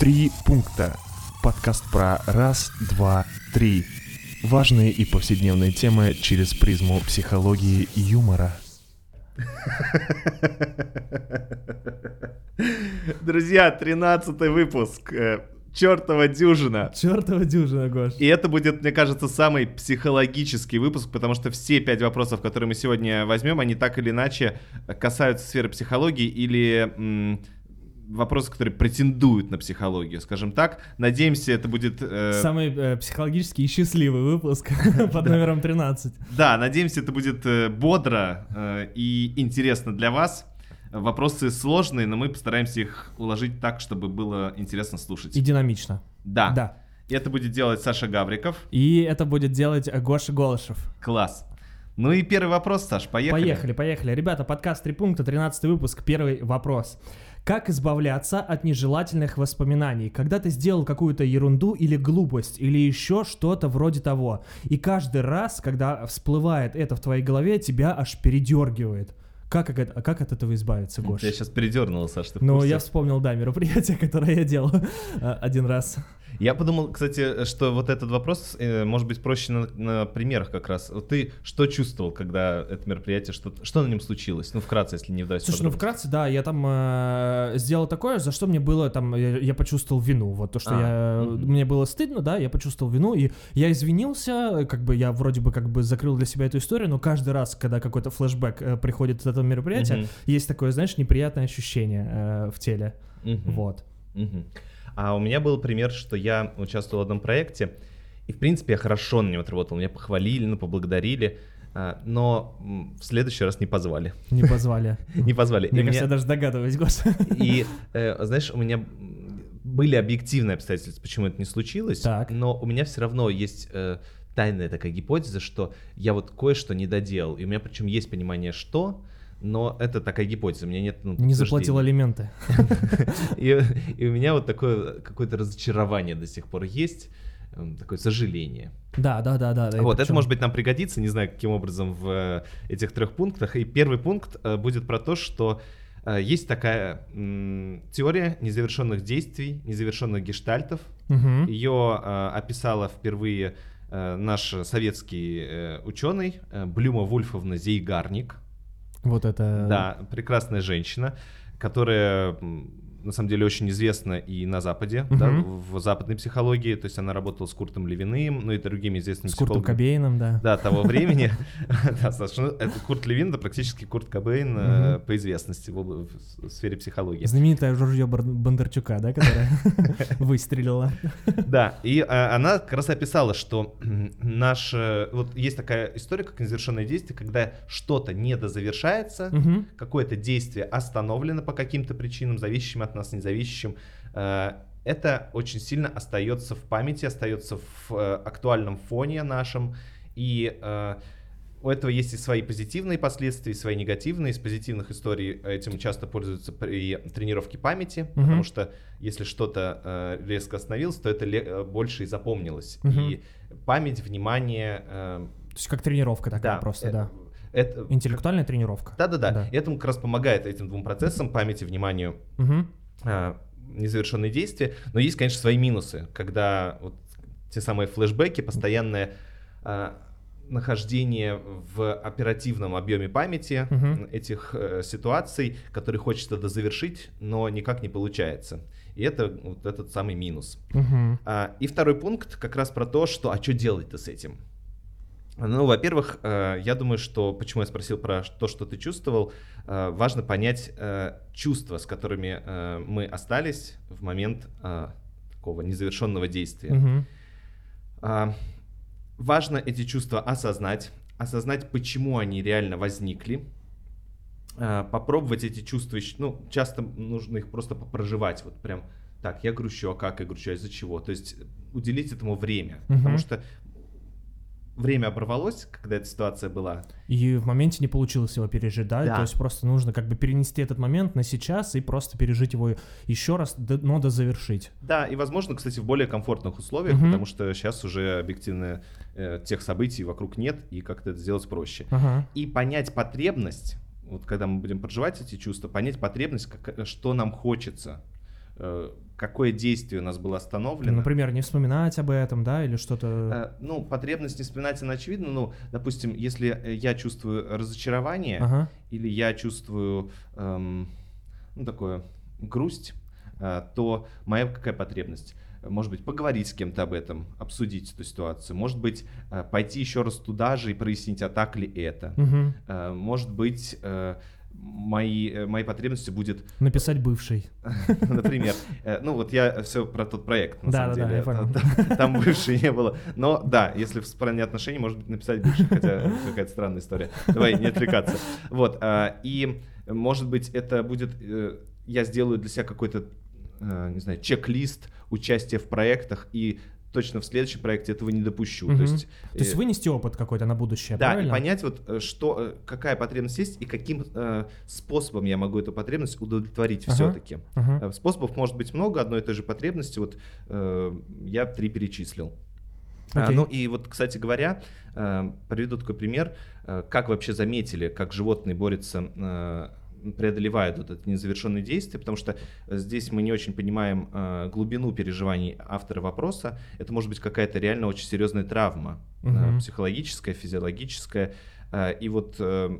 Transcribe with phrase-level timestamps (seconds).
[0.00, 0.96] Три пункта.
[1.42, 3.84] Подкаст про раз, два, три.
[4.42, 8.56] Важные и повседневные темы через призму психологии и юмора.
[13.20, 15.12] Друзья, 13 выпуск.
[15.12, 15.40] э,
[15.74, 16.90] Чертова дюжина.
[16.94, 18.14] Чертова дюжина, Гош.
[18.18, 22.74] И это будет, мне кажется, самый психологический выпуск, потому что все пять вопросов, которые мы
[22.74, 24.58] сегодня возьмем, они так или иначе
[24.98, 27.40] касаются сферы психологии или м,
[28.10, 30.80] вопросы, которые претендуют на психологию, скажем так.
[30.98, 32.02] Надеемся, это будет...
[32.02, 34.70] э, Самый э, психологический и счастливый выпуск
[35.12, 36.12] под номером 13.
[36.36, 40.46] Да, надеемся, это будет э, бодро э, и интересно для вас.
[40.92, 45.36] Вопросы сложные, но мы постараемся их уложить так, чтобы было интересно слушать.
[45.36, 46.02] И динамично.
[46.24, 46.50] Да.
[46.50, 46.76] Да.
[47.08, 48.56] И это будет делать Саша Гавриков.
[48.72, 50.78] И это будет делать Гоша Голышев.
[51.00, 51.46] Класс.
[51.96, 53.42] Ну и первый вопрос, Саш, поехали.
[53.42, 54.12] Поехали, поехали.
[54.14, 56.98] Ребята, подкаст «Три пункта», 13 выпуск, первый вопрос.
[57.44, 63.68] Как избавляться от нежелательных воспоминаний, когда ты сделал какую-то ерунду или глупость, или еще что-то
[63.68, 64.44] вроде того.
[64.64, 69.14] И каждый раз, когда всплывает это в твоей голове, тебя аж передергивает.
[69.50, 71.22] Как, а как от этого избавиться, Гош?
[71.24, 74.70] Я сейчас передернул, Саш, ты Ну, я вспомнил, да, мероприятие, которое я делал
[75.20, 75.96] э, один раз.
[76.38, 80.68] Я подумал, кстати, что вот этот вопрос э, может быть проще на, на примерах как
[80.68, 80.90] раз.
[80.90, 84.54] Вот ты что чувствовал, когда это мероприятие, что, что на нем случилось?
[84.54, 88.18] Ну, вкратце, если не вдаваться в Слушай, ну вкратце, да, я там э, сделал такое,
[88.18, 91.46] за что мне было там, я, я почувствовал вину, вот то, что А, я, мгм.
[91.50, 95.52] мне было стыдно, да, я почувствовал вину, и я извинился, как бы я вроде бы
[95.52, 99.20] как бы закрыл для себя эту историю, но каждый раз, когда какой-то флешбэк э, приходит
[99.20, 100.06] от этого мероприятия, Мгм.
[100.26, 103.40] есть такое, знаешь, неприятное ощущение э, в теле, Мгм.
[103.44, 103.84] вот.
[104.14, 104.44] Мгм.
[105.00, 107.70] А у меня был пример, что я участвовал в одном проекте,
[108.26, 109.78] и, в принципе, я хорошо на нем отработал.
[109.78, 111.38] Меня похвалили, ну, поблагодарили,
[111.72, 112.58] а, но
[113.00, 114.12] в следующий раз не позвали.
[114.30, 114.98] Не позвали.
[115.14, 115.70] Не позвали.
[115.72, 117.02] Мне кажется, я даже догадываюсь, Гос.
[117.38, 118.84] И, э, знаешь, у меня
[119.64, 122.30] были объективные обстоятельства, почему это не случилось, Так.
[122.30, 124.00] но у меня все равно есть э,
[124.34, 128.52] тайная такая гипотеза, что я вот кое-что не доделал, и у меня причем есть понимание,
[128.52, 129.02] что,
[129.40, 132.30] но это такая гипотеза, у меня нет ну, Не заплатил алименты.
[133.36, 133.60] И,
[133.96, 137.08] и у меня вот такое какое-то разочарование до сих пор есть,
[137.52, 138.70] эм, такое сожаление.
[138.96, 139.82] Да, да, да, да.
[139.82, 143.56] вот, это может быть нам пригодится, не знаю, каким образом в э, этих трех пунктах.
[143.56, 145.62] И первый пункт э, будет про то, что
[146.04, 150.80] э, есть такая м, теория незавершенных действий, незавершенных гештальтов.
[151.08, 153.56] Ее э, описала впервые
[153.90, 158.36] э, наш советский э, ученый э, Блюма Вульфовна Зейгарник.
[159.02, 159.66] Вот это...
[159.68, 161.16] Да, прекрасная женщина,
[161.58, 162.36] которая
[163.04, 165.60] на самом деле очень известна и на Западе, да, Мгм.
[165.60, 166.74] в западной психологии.
[166.74, 169.76] То есть она работала с Куртом Левиным, ну и другими известными С Куртом психологами.
[169.76, 170.40] Кобейном, да.
[170.42, 171.30] Да, того времени.
[172.02, 176.08] Да, это Курт Левин, да, практически Курт Кобейн э, по известности в
[176.48, 177.24] сфере психологии.
[177.26, 179.48] Знаменитое ружье Бондарчука, да, которое
[180.18, 180.92] выстрелило.
[181.46, 183.76] Да, и а, она как раз описала, что
[184.22, 184.72] наш...
[184.74, 189.32] э, Вот есть такая история, как незавершенное действие, когда что-то недозавершается,
[189.76, 193.76] какое-то действие остановлено по каким-то причинам, зависящим от нас, независящим,
[194.14, 194.52] э,
[194.84, 199.74] это очень сильно остается в памяти, остается в э, актуальном фоне нашем,
[200.16, 200.94] и э,
[201.62, 204.30] у этого есть и свои позитивные последствия, и свои негативные.
[204.30, 208.22] Из позитивных историй этим часто пользуются при тренировке памяти, Мгм.
[208.24, 212.78] потому что если что-то резко остановилось, то это больше и запомнилось.
[212.82, 213.00] Мгм.
[213.00, 213.22] И
[213.66, 214.78] память, внимание...
[214.86, 217.10] То есть как тренировка такая просто, э, да.
[217.52, 218.94] Это, Интеллектуальная тренировка.
[218.96, 219.30] да-да-да.
[219.32, 219.48] Да.
[219.52, 222.70] Этому как раз помогает этим двум процессам, памяти, вниманию, Мгм.
[223.04, 224.74] А, незавершенные действия.
[224.92, 226.94] Но есть, конечно, свои минусы, когда вот
[227.50, 229.12] те самые флешбеки, постоянное
[229.62, 230.00] а,
[230.48, 231.36] нахождение
[231.74, 234.08] в оперативном объеме памяти Мгм.
[234.10, 238.60] этих э, ситуаций, которые хочется дозавершить, но никак не получается.
[238.96, 240.58] И это вот этот самый минус.
[240.72, 241.20] Мгм.
[241.24, 244.38] А, И второй пункт как раз про то, что а что делать-то с этим?
[245.36, 249.32] Ну, во-первых, э, я думаю, что почему я спросил про то, что ты чувствовал,
[249.66, 254.48] э, важно понять э, чувства, с которыми мы остались в момент
[255.32, 257.06] такого незавершенного действия.
[258.02, 258.34] А,
[259.18, 263.44] Важно эти чувства осознать, осознать, почему они реально возникли,
[264.56, 268.84] попробовать эти чувства, ну, часто нужно их просто попроживать, вот прям,
[269.20, 271.00] так, я грущу, а как я грущу, а из-за чего?
[271.00, 271.36] То есть
[271.74, 273.18] уделить этому время, потому Мгм.
[273.18, 273.42] что
[274.80, 279.04] время оборвалось, когда эта ситуация была, И в моменте не получилось его пережить, да?
[279.04, 279.14] Да.
[279.16, 282.74] То есть просто нужно как бы перенести этот момент на сейчас и просто пережить его
[283.06, 284.70] еще раз, но дозавершить.
[284.80, 287.06] Да, и, возможно, кстати, в более комфортных условиях, Мгм.
[287.06, 288.82] потому что сейчас уже объективно
[289.14, 291.86] э, тех событий вокруг нет, и как-то это сделать проще.
[291.90, 292.26] Ага.
[292.34, 297.32] И понять потребность, вот когда мы будем проживать эти чувства, понять потребность, как, что нам
[297.32, 298.02] хочется,
[298.56, 300.96] э, какое действие у нас было остановлено.
[300.96, 303.52] Например, не вспоминать об этом, да, или что-то...
[303.58, 305.28] Э, ну, потребность не вспоминать, она очевидна.
[305.28, 308.70] Ну, допустим, если э, я чувствую разочарование, Ага.
[308.90, 310.88] или я чувствую, эм,
[311.54, 312.02] ну, такое,
[312.40, 312.94] грусть,
[313.40, 315.34] э, то моя какая потребность?
[315.62, 318.56] Может быть, поговорить с кем-то об этом, обсудить эту ситуацию.
[318.56, 322.14] Может быть, э, пойти еще раз туда же и прояснить, а так ли это.
[322.66, 323.78] Э, Может быть,
[324.52, 327.48] мои, э, моей потребностью будет Написать бывший.
[328.08, 328.54] Например,
[328.84, 331.22] э, ну вот я все про тот проект, на Да, самом да, да, деле.
[331.22, 331.96] понял.
[331.96, 332.96] Там, бывшей не было.
[333.16, 337.10] Но да, если в стороне отношений, может быть, написать бывший, хотя какая-то странная история.
[337.26, 338.16] Давай не отвлекаться.
[338.50, 343.04] Вот, а, и может быть, это будет, э, я сделаю для себя какой-то,
[343.60, 346.60] не знаю, чек-лист участия в проектах и
[346.92, 348.68] точно в следующем проекте этого не допущу.
[348.68, 348.76] Мгм.
[348.76, 351.28] То есть, То есть э, вынести опыт какой-то на будущее, да, правильно?
[351.28, 355.58] и понять вот, э, что, э, какая потребность есть и каким э, способом я могу
[355.58, 356.94] эту потребность удовлетворить Ага.
[356.94, 357.38] все-таки.
[357.54, 357.92] Ага.
[357.92, 359.98] Способов может быть много одной и той же потребности.
[359.98, 360.16] Вот
[360.48, 360.92] э,
[361.24, 362.32] я три перечислил.
[363.12, 363.34] А, Окей.
[363.34, 364.62] ну и вот, кстати говоря,
[364.94, 366.34] э, приведу такой пример,
[366.64, 369.70] э, как вообще заметили, как животные борются,
[370.16, 372.36] преодолевают вот это незавершенное действие, потому что
[372.68, 376.58] здесь мы не очень понимаем э, глубину переживаний автора вопроса.
[376.78, 379.58] Это может быть какая-то реально очень серьезная травма, э, Мгм.
[379.58, 381.34] психологическая, физиологическая,
[381.72, 382.78] э, и вот э,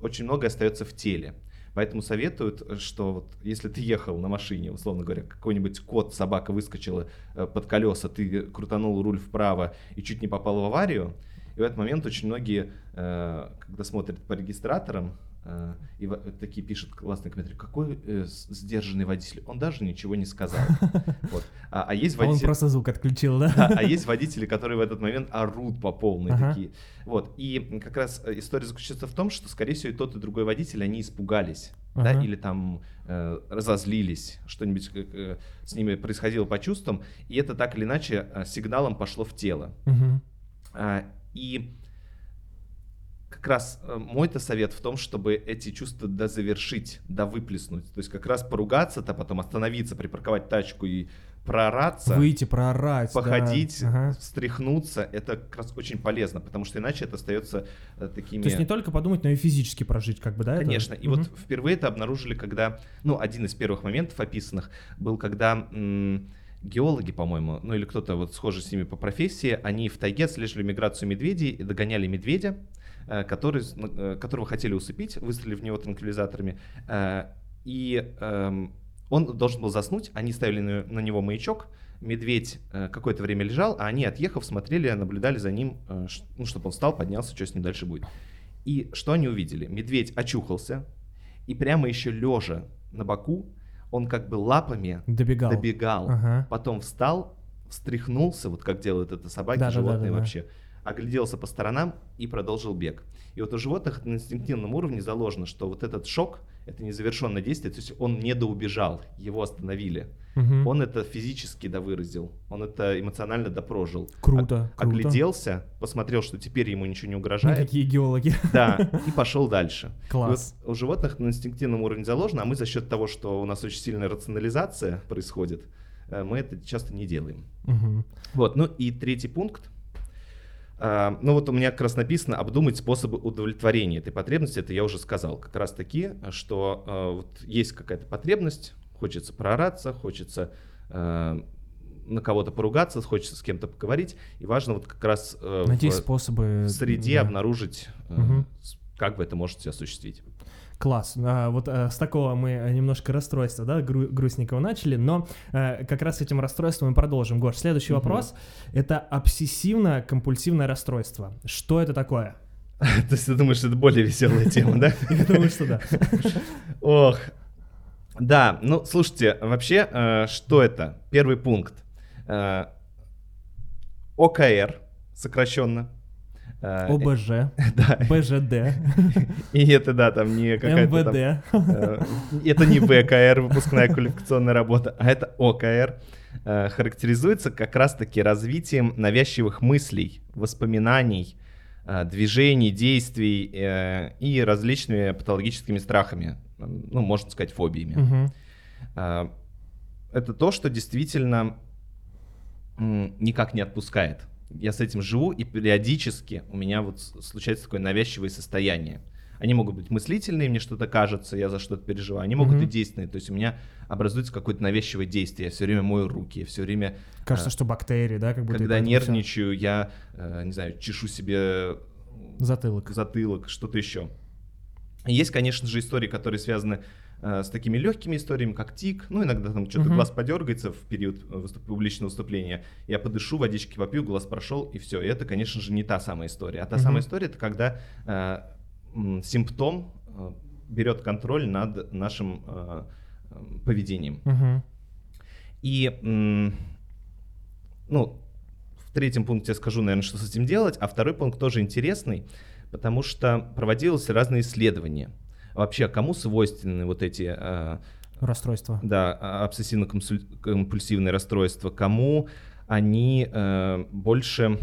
[0.00, 1.34] очень многое остается в теле.
[1.74, 6.52] Поэтому советуют, э, что вот если ты ехал на машине, условно говоря, какой-нибудь кот, собака
[6.52, 11.14] выскочила э, под колеса, ты крутанул руль вправо и чуть не попал в аварию,
[11.56, 15.31] и в этот момент очень многие, э, когда смотрят по регистраторам, э,
[15.98, 20.60] и во- такие пишут классные комментарии, какой э, сдержанный водитель, он даже ничего не сказал.
[21.32, 21.44] Вот.
[21.70, 22.46] А, а есть А он водители...
[22.46, 23.52] просто звук отключил, да?
[23.56, 26.48] Да, а есть водители, которые в этот момент орут по полной Ага.
[26.50, 26.70] такие.
[27.06, 27.32] Вот.
[27.38, 30.44] И как раз э, история заключается в том, что, скорее всего, и тот, и другой
[30.44, 31.72] водитель, они испугались.
[31.94, 32.22] Да, Ага.
[32.22, 37.76] или там э, разозлились, что-нибудь э, э, с ними происходило по чувствам, и это так
[37.76, 39.74] или иначе э, сигналом пошло в тело.
[39.86, 40.22] Мгм.
[40.74, 41.04] А,
[41.34, 41.74] И
[43.42, 47.92] как раз э, мой-то совет в том, чтобы эти чувства дозавершить, довыплеснуть.
[47.92, 51.08] То есть как раз поругаться-то, потом остановиться, припарковать тачку и
[51.44, 53.10] проораться Выйти, проорать.
[53.12, 53.20] да.
[53.20, 54.16] походить, Ага.
[54.20, 57.66] встряхнуться, это как раз очень полезно, потому что иначе это остается
[57.98, 58.42] э, такими...
[58.42, 60.54] То есть не только подумать, но и физически прожить, как бы, да?
[60.54, 60.64] это?
[60.64, 60.94] Конечно.
[60.94, 61.16] И Мгм.
[61.16, 66.30] вот впервые это обнаружили, когда, ну, один из первых моментов описанных был, когда м,
[66.62, 70.62] геологи, по-моему, ну или кто-то вот схожий с ними по профессии, они в тайге отслеживали
[70.62, 72.56] миграцию медведей и догоняли медведя,
[73.24, 76.58] который, с- э, которого хотели усыпить, выстрелив в него транквилизаторами.
[76.88, 77.24] э,
[77.64, 78.72] И эм,
[79.10, 81.68] он должен был заснуть, они ставили на, него маячок,
[82.00, 86.06] медведь э, какое-то время лежал, а они, отъехав, смотрели, наблюдали за ним, э,
[86.38, 88.04] ну, чтобы он встал, поднялся, что с ним дальше будет.
[88.64, 89.66] И что они увидели?
[89.66, 90.84] Медведь очухался,
[91.46, 93.46] и прямо еще лежа на боку,
[93.92, 95.50] он как бы лапами Добегал.
[95.50, 96.46] добегал, Ага.
[96.50, 97.36] потом встал,
[97.68, 99.90] встряхнулся, вот как делают это собаки, Да-да-да-да-да.
[99.92, 100.46] животные вообще,
[100.84, 103.02] огляделся по сторонам и продолжил бег.
[103.34, 107.72] И вот у животных на инстинктивном уровне заложено, что вот этот шок— это незавершенное действие,
[107.72, 110.08] то есть он не доубежал, его остановили.
[110.34, 110.66] Мгм.
[110.66, 114.10] Он это физически довыразил, он это эмоционально допрожил.
[114.20, 114.96] Круто, О- круто.
[114.96, 117.58] Огляделся, посмотрел, что теперь ему ничего не угрожает.
[117.58, 118.34] Никакие геологи.
[118.52, 119.92] Да, и пошел дальше.
[120.06, 120.54] И Класс.
[120.62, 123.62] вот у животных на инстинктивном уровне заложено, а мы за счет того, что у нас
[123.64, 125.64] очень сильная рационализация происходит,
[126.08, 127.44] э, мы это часто не делаем.
[127.64, 128.04] Мгм.
[128.34, 129.68] Вот, ну и третий пункт.
[130.84, 134.58] А, Ну вот у меня как раз написано обдумать способы удовлетворения этой потребности.
[134.58, 135.38] Это я уже сказал.
[135.38, 140.50] Как раз таки, что э, вот есть какая-то потребность, хочется проораться, хочется
[140.90, 141.40] э,
[142.06, 144.16] на кого-то поругаться, хочется с кем-то поговорить.
[144.40, 146.66] И важно вот как раз э, Найти в, способы.
[146.68, 147.20] среде да.
[147.20, 147.88] обнаружить,
[148.60, 150.22] с- как вы это можете осуществить.
[150.82, 151.14] Класс.
[151.16, 156.02] А, вот э, с такого мы немножко расстройства, да, гру- грустненького начали, но э, как
[156.02, 157.38] раз с этим расстройством мы продолжим.
[157.38, 158.02] Гош, следующий Мгм.
[158.02, 158.34] вопрос—
[158.72, 161.34] это обсессивно-компульсивное расстройство.
[161.44, 162.34] Что это такое?
[162.80, 164.92] То есть ты думаешь, это более веселая тема, да?
[165.10, 165.80] Я думаю, что да.
[166.80, 167.18] Ох.
[168.18, 170.98] Да, ну слушайте, вообще, э, что это?
[171.12, 171.74] Первый пункт.
[172.26, 172.64] Э,
[174.16, 174.80] ОКР,
[175.14, 175.88] сокращенно.
[176.62, 177.28] Э, ОБЖ,
[177.76, 178.52] Да, БЖД,
[179.52, 181.44] и это, да, там не какая-то МВД.
[181.52, 181.98] э,
[182.44, 185.98] Это не ВКР, выпускная квалификационная работа, а это ОКР.
[186.44, 191.36] Э, Характеризуется как раз-таки развитием навязчивых мыслей, воспоминаний,
[191.84, 198.30] э, движений, действий э, и различными патологическими страхами, э, ну, можно сказать, фобиями.
[198.94, 201.56] Это то, что действительно
[202.78, 204.26] никак не отпускает.
[204.60, 209.00] Я с этим живу, и периодически у меня вот случается такое навязчивое состояние.
[209.38, 212.22] Они могут быть мыслительные, мне что-то кажется, я за что-то переживаю.
[212.22, 212.62] Они могут Мгм.
[212.62, 215.46] быть действенные, то есть у меня образуется какое-то навязчивое действие.
[215.46, 218.56] Я все время мою руки, я все время, Кажется, а, что бактерии, да, как будто...
[218.56, 221.76] и когда нервничаю, я, э, не знаю, чешу себе
[222.38, 222.90] Затылок.
[222.90, 224.10] затылок, что-то еще.
[225.06, 226.80] Есть, конечно же, истории, которые связаны э,
[227.22, 229.06] с такими легкими историями, как тик.
[229.08, 229.94] Ну, иногда там что-то Мгм.
[229.94, 232.64] глаз подергается в период э, выступ- публичного выступления.
[232.88, 235.00] Я подышу, водички попью, глаз прошел, и все.
[235.00, 236.60] И это, конечно же, не та самая история.
[236.62, 236.82] А та Мгм.
[236.82, 238.38] самая история это когда э,
[239.22, 240.32] симптом э,
[240.68, 242.84] берет контроль над нашим э,
[243.30, 244.20] э, поведением.
[244.24, 244.62] Мгм.
[245.62, 246.54] И, м,
[247.88, 248.18] ну,
[248.84, 252.24] в третьем пункте я скажу, наверное, что с этим делать, а второй пункт тоже интересный,
[252.70, 255.10] потому что проводились разные исследования.
[255.54, 257.78] Вообще, кому свойственны вот эти, э,
[258.20, 258.78] Расстройство.
[258.82, 259.18] да,
[259.50, 262.28] обсессивно-компульсивные расстройства, кому
[262.68, 264.58] они э, больше,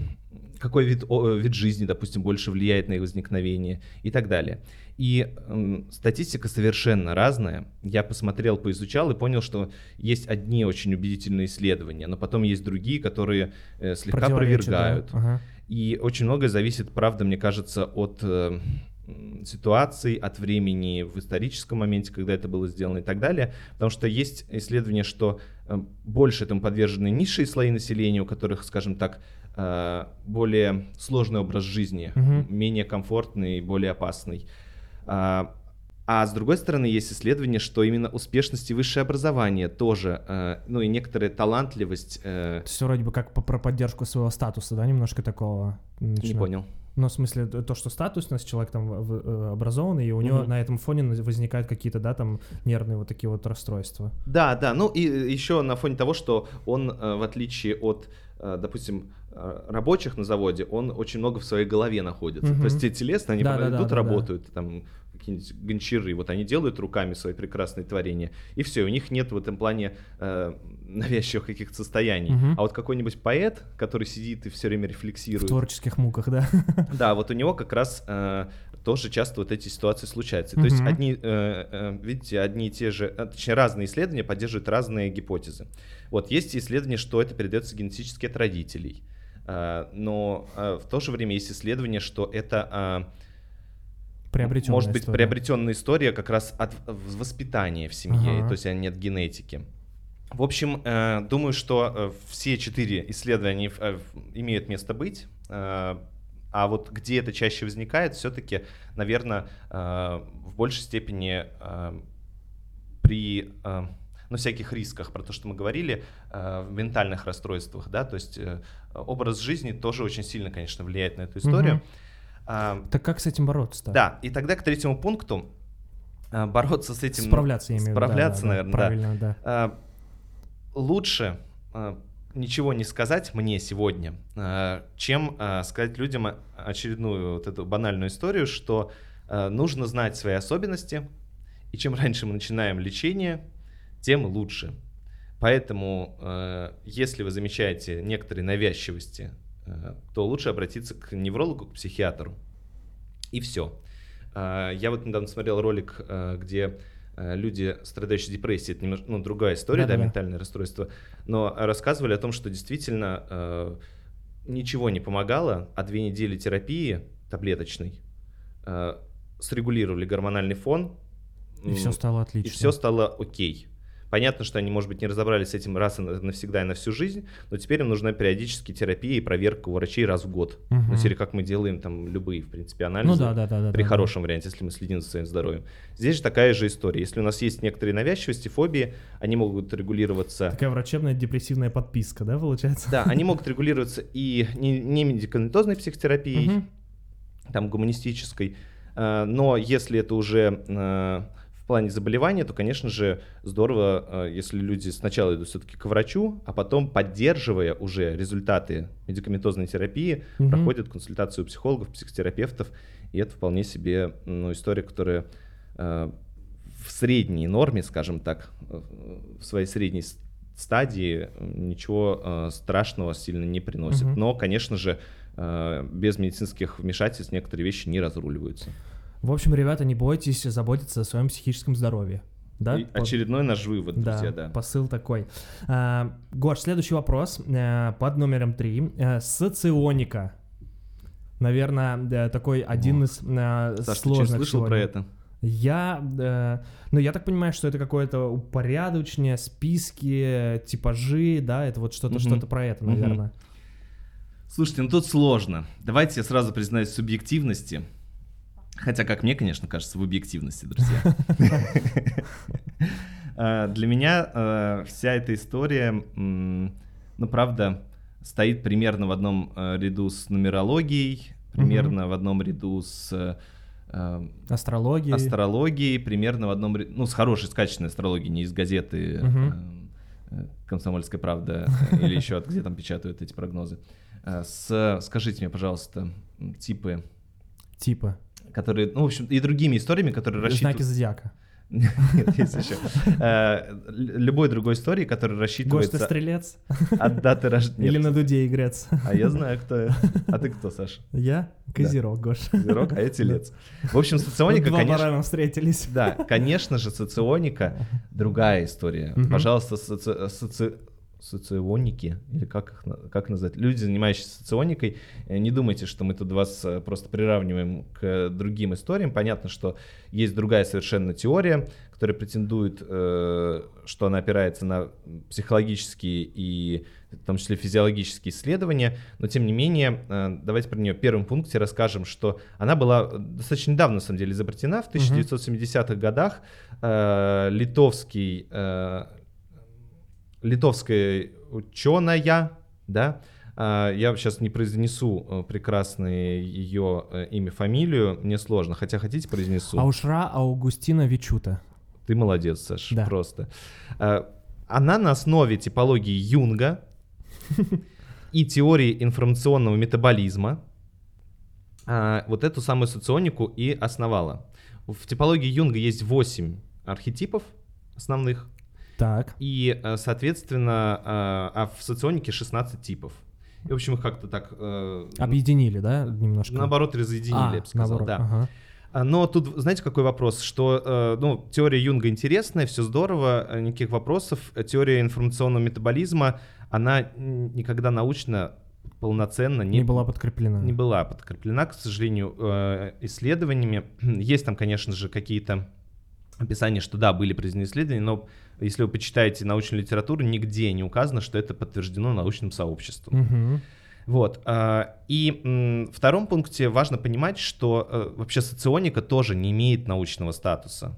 [0.60, 4.60] какой вид, о- вид жизни, допустим, больше влияет на их возникновение и так далее.
[4.98, 7.65] И м, статистика совершенно разная.
[7.84, 13.00] Я посмотрел, поизучал и понял, что есть одни очень убедительные исследования, но потом есть другие,
[13.00, 14.79] которые э, слегка Противоречит, да.
[14.98, 15.10] опровергают.
[15.13, 15.41] Ага.
[15.69, 18.60] И очень многое зависит, правда, мне кажется, от э,
[19.09, 23.53] м, ситуации, от времени в историческом моменте, когда это было сделано и так далее.
[23.73, 28.95] Потому что есть исследования, что э, больше этому подвержены низшие слои населения, у которых, скажем
[28.95, 29.19] так,
[29.55, 32.45] э, более сложный образ жизни, Мгм.
[32.49, 34.47] менее комфортный и более опасный.
[35.05, 35.53] А,
[36.07, 40.81] а с другой стороны, есть исследование, что именно успешность и высшее образование тоже, э, ну
[40.81, 45.21] и некоторая талантливость, э, есть вроде бы как по- про поддержку своего статуса, да, немножко
[45.21, 45.77] такого.
[45.99, 46.37] не начинает.
[46.39, 46.65] понял.
[47.00, 50.77] Ну, в смысле, то, что статусность, человек там э, образованный, и у него на этом
[50.77, 54.12] фоне возникают какие-то, да, там нервные вот такие вот расстройства.
[54.25, 58.58] Да, да, ну и еще на фоне того, что он, э, в отличие от, э,
[58.62, 62.51] допустим, э, рабочих на заводе, он очень много в своей голове находится.
[62.51, 62.60] Мгм.
[62.60, 63.96] То есть те телесно, они Да, да, да, идут, да, да.
[63.96, 64.84] работают, там
[65.19, 69.38] какие-нибудь гончары, вот они делают руками свои прекрасные творения, и все, у них нет в
[69.38, 70.53] этом плане э,
[70.88, 72.31] навязчивых каких-то состояний.
[72.31, 72.55] Мгм.
[72.57, 76.49] А вот какой-нибудь поэт, который сидит и все время В рефлексирует, творческих муках, да.
[76.93, 78.47] да, вот у него как раз э,
[78.83, 80.55] тоже часто вот эти ситуации случаются.
[80.55, 84.67] То есть одни, э, э, видите, одни и те же, э, точнее разные исследования поддерживают
[84.69, 85.67] разные гипотезы.
[86.09, 89.03] Вот есть исследования, что это передается генетически от родителей,
[89.49, 93.28] Э, но э, в то же время есть исследование, что это э,
[94.31, 95.17] Приобретенная может быть история.
[95.17, 98.48] приобретенная история как раз от воспитания в семье, Ага.
[98.48, 99.65] то есть а не от генетики.
[100.31, 104.00] В общем, э, думаю, что э, все четыре исследования э,
[104.36, 105.27] имеют место быть.
[105.50, 105.98] э,
[106.51, 108.62] а вот где это чаще возникает, все-таки,
[108.95, 112.00] наверное, в большей степени э,
[113.03, 113.88] при э,
[114.29, 118.38] ну, всяких рисках, про то, что мы говорили, э, в ментальных расстройствах, да, то есть
[118.38, 118.62] э,
[118.93, 121.75] образ жизни тоже очень сильно, конечно, влияет на эту историю.
[121.75, 121.83] Мгм.
[122.50, 123.91] Так как с этим бороться-то?
[123.91, 125.53] да, и тогда к третьему пункту
[126.32, 127.24] а, бороться с этим.
[127.24, 128.77] Справляться, я имею в виду, да, Справляться, да, да, наверное, да.
[128.77, 129.36] Правильно, да.
[129.44, 129.79] А,
[130.75, 131.39] Лучше
[131.74, 132.00] а,
[132.34, 138.91] ничего не сказать мне сегодня, а, чем сказать людям очередную вот эту банальную историю, что
[139.27, 141.08] нужно знать свои особенности,
[141.72, 143.46] и чем раньше мы начинаем лечение,
[144.01, 144.74] тем лучше.
[145.39, 149.29] Поэтому, если вы замечаете некоторые навязчивости,
[150.13, 152.33] то лучше обратиться к неврологу, к психиатру.
[153.31, 153.79] И все.
[154.35, 156.79] Я вот недавно смотрел ролик, э, где
[157.17, 160.05] э, люди, страдающие депрессией, это немножко, ну, другая история, да, Да-да-да.
[160.05, 160.89] ментальное расстройство,
[161.25, 163.75] но рассказывали о том, что действительно э,
[164.47, 167.99] ничего не помогало, а две недели терапии таблеточной
[168.65, 168.93] э,
[169.39, 170.97] срегулировали гормональный фон,
[171.63, 172.47] И все стало отлично.
[172.47, 173.67] и все стало окей.
[174.09, 176.73] Понятно, что они, может быть, не разобрались с этим раз и на- навсегда и на
[176.73, 180.57] всю жизнь, но теперь им нужна периодически терапия и проверка у врачей раз в год.
[180.69, 180.87] Мгм.
[180.89, 183.11] Ну, серии, как мы делаем там любые, в принципе, анализы.
[183.11, 183.71] Ну да, да, да, да.
[183.71, 185.63] При да, хорошем варианте, если мы следим за своим здоровьем.
[185.95, 187.01] Здесь же такая же история.
[187.01, 189.77] Если у нас есть некоторые навязчивости, фобии, они могут да.
[189.77, 190.49] регулироваться.
[190.51, 192.89] Такая врачебная депрессивная подписка, да, получается?
[192.89, 196.69] Да, они могут регулироваться и не, не медикаментозной психотерапией, Мгм.
[197.53, 198.55] там гуманистической.
[198.95, 201.21] Э, Но если это уже э,
[201.69, 206.51] плане заболевания, то, конечно же, здорово, э, если люди сначала идут все-таки к врачу, а
[206.51, 210.49] потом, поддерживая уже результаты медикаментозной терапии, Мгм.
[210.49, 212.71] проходят консультацию психологов, психотерапевтов.
[213.11, 215.27] И это вполне себе ну, история, которая
[215.77, 216.11] э,
[216.83, 218.51] в средней норме, скажем так,
[219.39, 220.03] в своей средней
[220.55, 224.05] стадии ничего э, страшного сильно не приносит.
[224.07, 224.19] Мгм.
[224.19, 224.97] Но, конечно же,
[225.38, 228.71] э, без медицинских вмешательств некоторые вещи не разруливаются.
[229.21, 232.23] В общем, ребята, не бойтесь заботиться о своем психическом здоровье.
[232.59, 232.77] Да?
[232.77, 234.49] И очередной наш вывод, Да, друзья, да.
[234.49, 235.27] посыл такой.
[235.67, 238.91] А, Гош, следующий вопрос э, под номером три.
[238.97, 240.33] Э, Соционика.
[241.39, 244.67] Наверное, да, такой один из э, Саш, ты сложных слышал сегодня.
[244.67, 245.05] про это?
[245.41, 246.57] Я, э,
[246.91, 252.19] ну, я так понимаю, что это какое-то упорядочение, списки, типажи, да, это вот что-то, Мгм.
[252.19, 253.31] что-то про это, наверное.
[254.49, 255.65] Слушайте, ну тут сложно.
[255.81, 257.83] Давайте я сразу признаюсь в субъективности.
[258.79, 261.15] Хотя, как мне, конечно, кажется, в объективности, друзья.
[263.36, 267.83] А, Для меня э, вся эта история, ну, правда,
[268.21, 273.36] стоит примерно в одном э, ряду с нумерологией, примерно в одном ряду с э,
[273.89, 275.15] э, Астрология.
[275.15, 279.51] астрологией, примерно в одном ряду, ну, с хорошей, с качественной астрологией, не из газеты э,
[280.31, 283.79] э, «Комсомольская правда» э, или еще от где там печатают эти прогнозы.
[284.24, 286.09] Э, С, скажите мне, пожалуйста,
[286.59, 287.03] типы,
[287.79, 288.17] Типа.
[288.53, 290.82] Которые, ну, в общем, и другими историями, которые Знаки рассчитывают...
[290.82, 291.32] зодиака.
[291.70, 292.75] Нет, есть еще.
[293.20, 296.58] Э, Любой другой истории, который Гош, ты рассчитывается стрелец?
[296.98, 297.88] от даты рождения.
[297.89, 298.88] Или на дуде игрец?
[299.06, 299.96] А я знаю, кто я.
[300.27, 301.01] А ты кто, Саша?
[301.12, 301.51] Я?
[301.75, 302.39] Козерог, Гош.
[302.51, 303.53] Козерог, а я телец.
[303.84, 304.98] В общем, соционика, Два конечно...
[304.98, 305.88] барана встретились.
[305.94, 307.75] Да, конечно же, соционика
[308.10, 309.15] другая история.
[309.29, 309.77] Пожалуйста,
[311.19, 314.97] соционики, или как их как назвать, люди, занимающиеся соционикой,
[315.27, 319.11] э, не думайте, что мы тут вас э, просто приравниваем к другим историям.
[319.11, 319.77] Понятно, что
[320.11, 324.89] есть другая совершенно теория, которая претендует, э, что она опирается на
[325.29, 330.05] психологические и в том числе физиологические исследования, но тем не менее,
[330.43, 334.33] давайте про нее в первом пункте расскажем, что она была достаточно недавно, на самом деле,
[334.33, 336.41] изобретена, в 1970-х годах.
[336.83, 338.45] Литовский,
[340.41, 342.51] литовская ученая,
[342.88, 343.22] да,
[343.55, 349.27] э, я сейчас не произнесу э, прекрасное ее э, имя, фамилию, мне сложно, хотя хотите
[349.27, 349.79] произнесу.
[349.79, 351.62] Аушра Аугустина Вичута.
[352.08, 353.05] Ты молодец, Саш, Да.
[353.05, 353.50] просто.
[354.00, 354.24] Э,
[354.67, 356.84] Она на основе типологии Юнга
[358.31, 360.63] и теории информационного метаболизма
[361.88, 364.46] а, вот эту самую соционику и основала.
[364.86, 366.55] В типологии Юнга есть 8
[366.86, 367.41] архетипов
[367.96, 368.48] основных,
[369.00, 369.34] Так.
[369.39, 373.13] и, э, соответственно, а а в соционике 16 типов.
[373.65, 374.53] И, в общем, их как-то так...
[374.58, 376.53] э, Объединили, да, немножко?
[376.53, 377.88] Наоборот, разъединили, А, я бы сказал.
[378.00, 378.16] наоборот, да.
[378.18, 378.50] ага.
[378.92, 380.42] А, Но тут, знаете, какой вопрос?
[380.42, 384.51] Что, э, ну, теория Юнга интересная, все здорово, э, никаких вопросов.
[384.55, 388.53] Э, Теория информационного метаболизма, она никогда научно
[389.00, 390.59] полноценно не, Не была подкреплена.
[390.62, 393.83] не была подкреплена, к сожалению, э, исследованиями.
[394.01, 395.70] Есть там, конечно же, какие-то
[396.38, 398.27] описания, что да, были произведены исследования, но
[398.61, 403.19] если вы почитаете научную литературу, нигде не указано, что это подтверждено научным сообществом.
[403.19, 403.61] Мгм.
[404.05, 404.41] Вот.
[404.45, 405.41] а, И
[405.91, 410.98] в втором пункте важно понимать, что э, вообще соционика тоже не имеет научного статуса.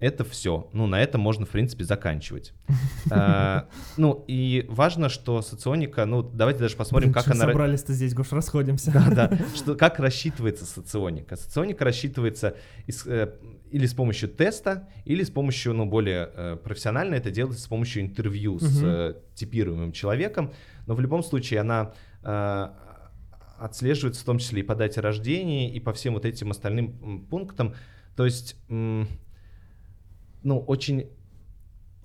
[0.00, 0.68] Это все.
[0.72, 2.52] Ну, на этом можно, в принципе, заканчивать.
[3.10, 7.44] А, Ну, и важно, что соционика, ну, давайте даже посмотрим, как она...
[7.44, 8.92] ра- Собрались-то здесь, Гош, расходимся.
[8.92, 9.38] Да, да.
[9.54, 11.36] Что, как рассчитывается соционика?
[11.36, 13.34] Соционика рассчитывается из, э,
[13.74, 18.02] или с помощью теста, или с помощью, ну, более э, профессионально это делается с помощью
[18.02, 18.86] интервью с Мгм.
[18.86, 20.52] э, типируемым человеком.
[20.86, 22.68] Но в любом случае она э,
[23.58, 27.74] отслеживается в том числе и по дате рождения, и по всем вот этим остальным пунктам.
[28.14, 29.06] То есть, ну,
[30.44, 31.08] очень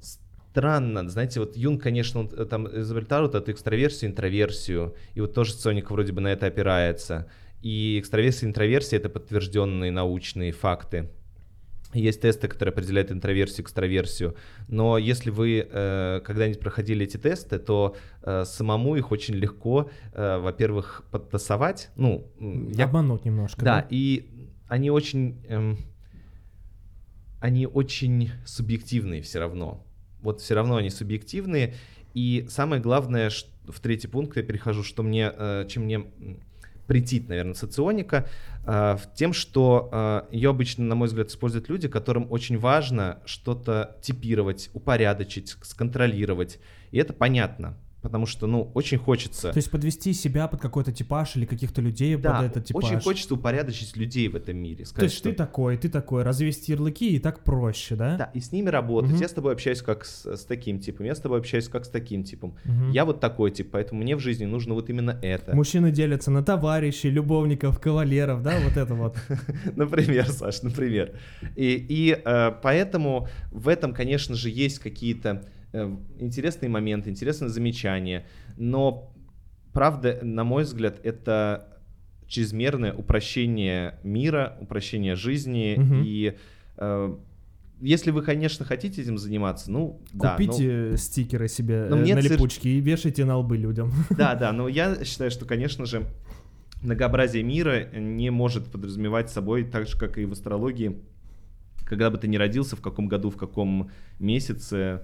[0.02, 5.36] странно, знаете, вот Юнг, конечно, он, э, там изобретал вот эту экстраверсию, интроверсию, и вот
[5.36, 7.30] тоже Соник вроде бы на это опирается.
[7.62, 11.12] И экстраверсия и интроверсия— это подтвержденные научные факты.
[11.94, 14.36] Есть тесты, которые определяют интроверсию, экстраверсию.
[14.68, 20.38] Но если вы э, когда-нибудь проходили эти тесты, то э, самому их очень легко, э,
[20.38, 21.90] во-первых, подтасовать.
[21.96, 22.28] Ну,
[22.76, 23.66] я Обмануть немножко.
[23.66, 24.30] да, и
[24.68, 25.80] они очень, эм,
[27.40, 29.84] они очень субъективные все равно.
[30.22, 31.74] Вот все равно они субъективные.
[32.14, 36.06] И самое главное, ш- в третий пункт я перехожу, что мне, э, чем мне
[36.90, 38.28] претит, наверное, соционика,
[38.66, 43.96] э, в тем, что ее обычно, на мой взгляд, используют люди, которым очень важно что-то
[44.02, 46.60] типировать, упорядочить, сконтролировать.
[46.92, 49.52] И это понятно, потому что, ну, очень хочется...
[49.52, 52.84] То есть подвести себя под какой-то типаж или каких-то людей да, под этот типаж.
[52.84, 54.86] очень хочется упорядочить людей в этом мире.
[54.86, 58.18] То Сказать, есть что ты такой, ты такой, развести ярлыки и так проще, да?
[58.18, 59.12] Да, и с ними работать.
[59.12, 59.22] Мгм.
[59.22, 61.90] Я с тобой общаюсь как с, с таким типом, я с тобой общаюсь как с
[61.90, 62.56] таким типом.
[62.64, 62.92] Мгм.
[62.92, 65.56] Я вот такой тип, поэтому мне в жизни нужно вот именно это.
[65.56, 69.18] Мужчины делятся на товарищей, любовников, кавалеров, да, вот это вот.
[69.76, 71.14] Например, Саш, например.
[71.56, 78.26] И, э, поэтому в этом, конечно же, есть какие-то интересные моменты, интересные замечания.
[78.58, 79.14] Но,
[79.74, 81.80] правда, на мой взгляд, это
[82.28, 85.76] чрезмерное упрощение мира, упрощение жизни.
[85.78, 86.04] Мгм.
[86.06, 86.36] И
[86.78, 87.16] э,
[87.82, 90.36] если вы, конечно, хотите этим заниматься, ну, да.
[90.40, 93.92] ну- Купите стикеры себе Но э, на цир- липучки и вешайте на лбы людям.
[94.10, 96.06] Да, да, но я считаю, что, конечно же,
[96.82, 100.98] многообразие мира не может подразумевать собой, так же, как и в астрологии,
[101.86, 105.00] когда бы ты ни родился, в каком году, в каком месяце, э,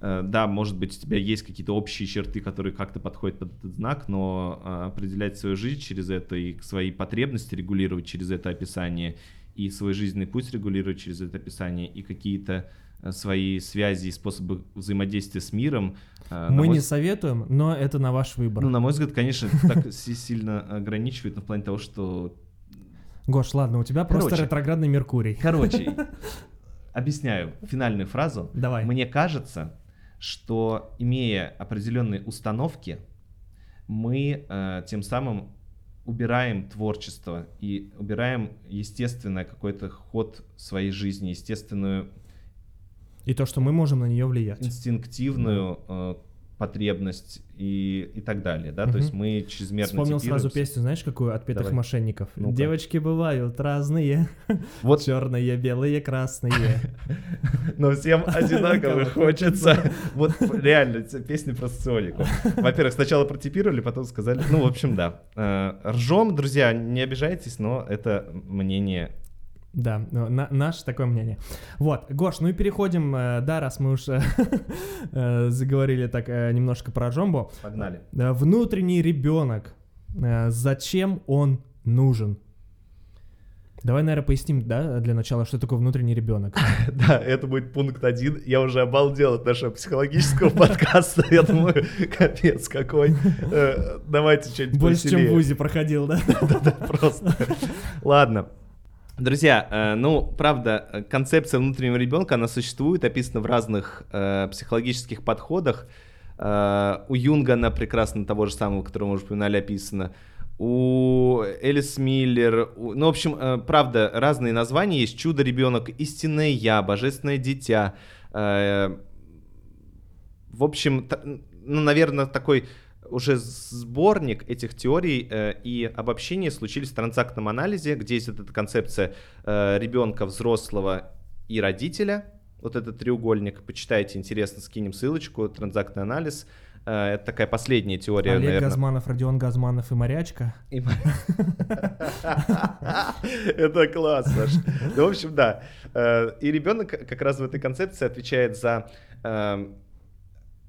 [0.00, 4.08] да, может быть, у тебя есть какие-то общие черты, которые как-то подходят под этот знак,
[4.08, 9.16] но э, определять свою жизнь через это и свои потребности регулировать через это описание,
[9.54, 12.70] и свой жизненный путь регулировать через это описание, и какие-то
[13.02, 15.96] э, свои связи и способы взаимодействия с миром.
[16.30, 16.68] Мы мой...
[16.68, 18.64] не советуем, но это на ваш выбор.
[18.64, 22.34] Ну, на мой взгляд, конечно, так сильно ограничивает, но в плане того, что
[23.26, 25.34] Гош, ладно, у тебя Короче, просто ретроградный Меркурий.
[25.34, 25.94] Короче,
[26.92, 28.50] объясняю финальную фразу.
[28.54, 28.84] Давай.
[28.84, 29.74] Мне кажется,
[30.20, 32.98] что имея определенные установки,
[33.88, 35.50] мы э, тем самым
[36.04, 42.10] убираем творчество и убираем естественный какой-то ход своей жизни, естественную
[43.24, 44.64] и то, что мы можем на нее влиять.
[44.64, 46.14] Инстинктивную э,
[46.60, 48.92] потребность и, и так далее, да, угу.
[48.92, 51.72] то есть мы чрезмерно Вспомнил сразу песню, знаешь, какую отпетых Давай.
[51.72, 52.28] мошенников.
[52.36, 52.54] ну -ка.
[52.54, 54.28] Девочки бывают разные,
[54.82, 56.78] вот черные, белые, красные.
[57.78, 59.90] Но всем одинаково хочется.
[60.14, 62.26] Вот реально, песни про социолику.
[62.56, 65.22] Во-первых, сначала протипировали, потом сказали, ну, в общем, да.
[65.36, 69.12] Э, Ржем, друзья, не обижайтесь, но это мнение
[69.72, 71.38] да, на, наше такое мнение.
[71.78, 74.20] Вот, Гош, ну и переходим, э, да, раз мы уже
[75.12, 77.50] э, заговорили так э, немножко про Джомбо.
[77.62, 78.02] Погнали.
[78.12, 79.74] Внутренний ребенок.
[80.48, 82.38] Зачем он нужен?
[83.84, 86.58] Давай, наверное, поясним, да, для начала, что такое внутренний ребенок.
[86.92, 88.42] Да, это будет пункт один.
[88.44, 91.24] Я уже обалдел от нашего психологического подкаста.
[91.30, 91.86] Я думаю,
[92.18, 93.14] капец какой.
[94.08, 96.20] Давайте что-нибудь Больше, чем в ВУЗе проходил, да?
[96.42, 97.36] Да-да, просто.
[98.02, 98.48] Ладно.
[99.20, 105.86] Друзья, э, ну, правда, концепция внутреннего ребенка, она существует, описана в разных э, психологических подходах.
[106.38, 110.14] Э, у Юнга она прекрасно того же самого, которого мы уже упоминали, описана.
[110.56, 115.18] У Элис Миллер, у, ну, в общем, э, правда, разные названия есть.
[115.18, 117.96] Чудо-ребенок, истинное я, божественное дитя.
[118.32, 118.96] Э,
[120.48, 121.06] в общем,
[121.66, 122.64] ну, наверное, такой
[123.10, 128.52] уже сборник этих теорий э, и обобщения случились в транзактном анализе, где есть вот эта
[128.52, 131.12] концепция э, ребенка, взрослого
[131.48, 132.26] и родителя.
[132.60, 136.46] Вот этот треугольник, почитайте, интересно, скинем ссылочку, транзактный анализ.
[136.86, 138.68] Э, это такая последняя теория, Олег наверное.
[138.68, 140.54] Газманов, Родион Газманов и Морячка.
[143.56, 144.50] Это класс, Саш.
[144.96, 145.62] Ну, в общем, да.
[145.94, 148.90] Э, и ребенок как раз в этой концепции отвечает за
[149.22, 149.76] эм,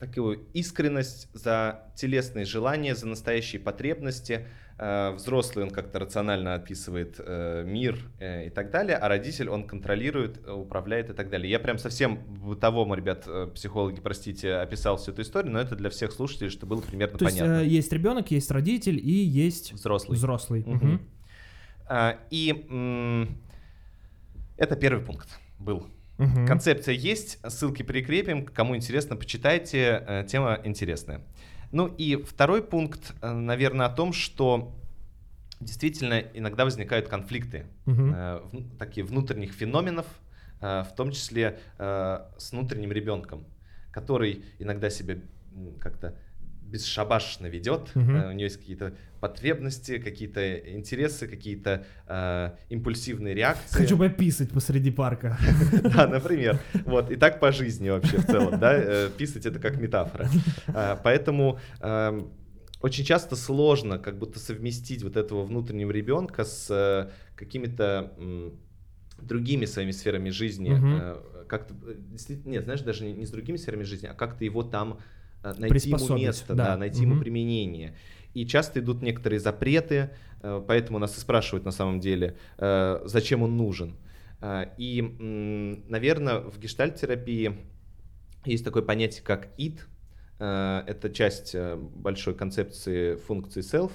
[0.01, 4.47] такую искренность, за телесные желания, за настоящие потребности.
[4.79, 9.67] Э, взрослый, он как-то рационально описывает э, мир э, и так далее, а родитель, он
[9.67, 11.51] контролирует, управляет и так далее.
[11.51, 16.11] Я прям совсем бытовому, ребят, психологи, простите, описал всю эту историю, но это для всех
[16.11, 17.61] слушателей, чтобы было примерно То понятно.
[17.61, 20.17] есть есть ребенок, есть родитель и есть взрослый.
[20.17, 20.63] Взрослый.
[20.63, 20.99] Угу.
[22.31, 23.27] И
[24.57, 25.85] это первый пункт был.
[26.21, 26.45] Угу.
[26.45, 28.45] Концепция есть, ссылки прикрепим.
[28.45, 30.03] Кому интересно, почитайте.
[30.07, 31.21] Э, тема интересная.
[31.71, 34.77] Ну и второй пункт, э, наверное, о том, что
[35.59, 38.65] действительно иногда возникают конфликты, угу.
[38.79, 40.07] такие внутренних феноменов,
[40.59, 43.45] в том числе с внутренним ребенком,
[43.91, 45.17] который иногда себя
[45.79, 46.15] как-то
[46.71, 48.11] бесшабашно ведет, угу.
[48.11, 53.77] у нее есть какие-то потребности, какие-то интересы, какие-то э, импульсивные реакции.
[53.77, 55.37] Хочу пописать посреди парка.
[55.95, 56.59] Да, например.
[56.85, 60.27] Вот, и так по жизни вообще в целом, да, э, писать это как метафора.
[60.67, 62.31] Э, поэтому эм,
[62.81, 68.11] очень часто сложно как будто совместить вот этого внутреннего ребенка с какими-то
[69.19, 70.75] другими своими сферами жизни.
[71.47, 71.75] Как-то,
[72.45, 74.99] нет, знаешь, даже не с другими сферами жизни, а как-то его там
[75.43, 77.11] найти ему место, да, да найти угу.
[77.11, 77.95] ему применение.
[78.33, 83.43] И часто идут некоторые запреты, э, поэтому нас и спрашивают на самом деле, э, зачем
[83.43, 83.97] он нужен.
[84.79, 85.03] И,
[85.87, 87.59] наверное, в гештальт-терапии
[88.43, 89.81] есть такое понятие, как id.
[90.39, 93.91] Это часть большой концепции функции self.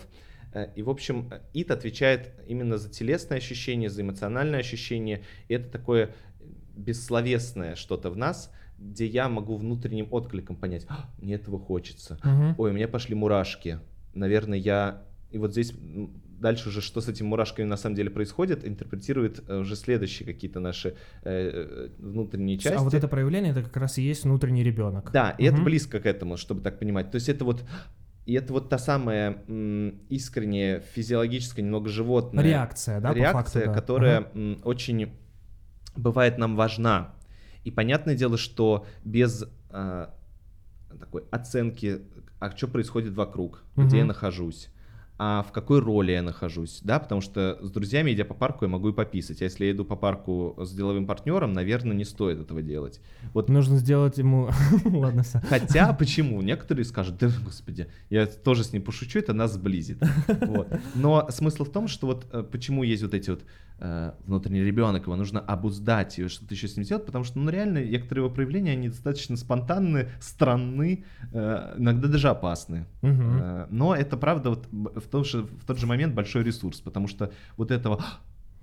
[0.77, 5.25] И, в общем, id отвечает именно за телесное ощущение, за эмоциональное ощущение.
[5.49, 6.15] И это такое
[6.77, 12.63] бессловесное что-то в нас– где я могу внутренним откликом понять, а, мне этого хочется, угу.
[12.63, 13.81] ой, у меня пошли мурашки,
[14.15, 15.03] наверное, я...
[15.31, 15.75] И вот здесь
[16.39, 20.61] дальше уже, что с этими мурашками на самом деле происходит, интерпретирует э, уже следующие какие-то
[20.61, 22.77] наши э, э, внутренние части.
[22.77, 25.11] А вот это проявление, это как раз и есть внутренний ребенок.
[25.13, 25.55] Да, и угу.
[25.55, 27.11] это близко к этому, чтобы так понимать.
[27.11, 27.65] То есть это вот
[28.27, 33.61] и это вот та самая м, искренняя физиологическая, немного животная реакция, да, реакция, по факту,
[33.67, 33.73] да.
[33.73, 34.31] которая ага.
[34.35, 35.13] м, очень
[35.95, 37.15] бывает нам важна.
[37.67, 40.07] И понятное дело, что без э,
[41.01, 42.01] такой оценки,
[42.39, 43.87] а что происходит вокруг, угу.
[43.87, 44.69] где я нахожусь,
[45.19, 48.71] а в какой роли я нахожусь, да, потому что с друзьями, идя по парку, я
[48.71, 52.39] могу и пописать, а если я иду по парку с деловым партнером, наверное, не стоит
[52.39, 53.01] этого делать.
[53.33, 54.51] Вот нужно сделать ему,
[54.85, 56.43] ладно, Хотя, почему?
[56.43, 59.99] Некоторые скажут, да, господи, я тоже с ним пошучу, это нас сблизит.
[60.47, 60.69] Вот.
[60.95, 63.43] Но смысл в том, что вот э, почему есть вот эти вот
[63.79, 67.85] внутренний ребенок, его нужно обуздать и что-то еще с ним сделать, потому что, ну, реально,
[67.85, 72.87] некоторые его проявления, они достаточно спонтанны, странны, э, иногда даже опасны.
[73.03, 73.11] Угу.
[73.13, 77.07] Э, но это правда вот в, том, что, в тот же момент большой ресурс, потому
[77.09, 78.03] что вот этого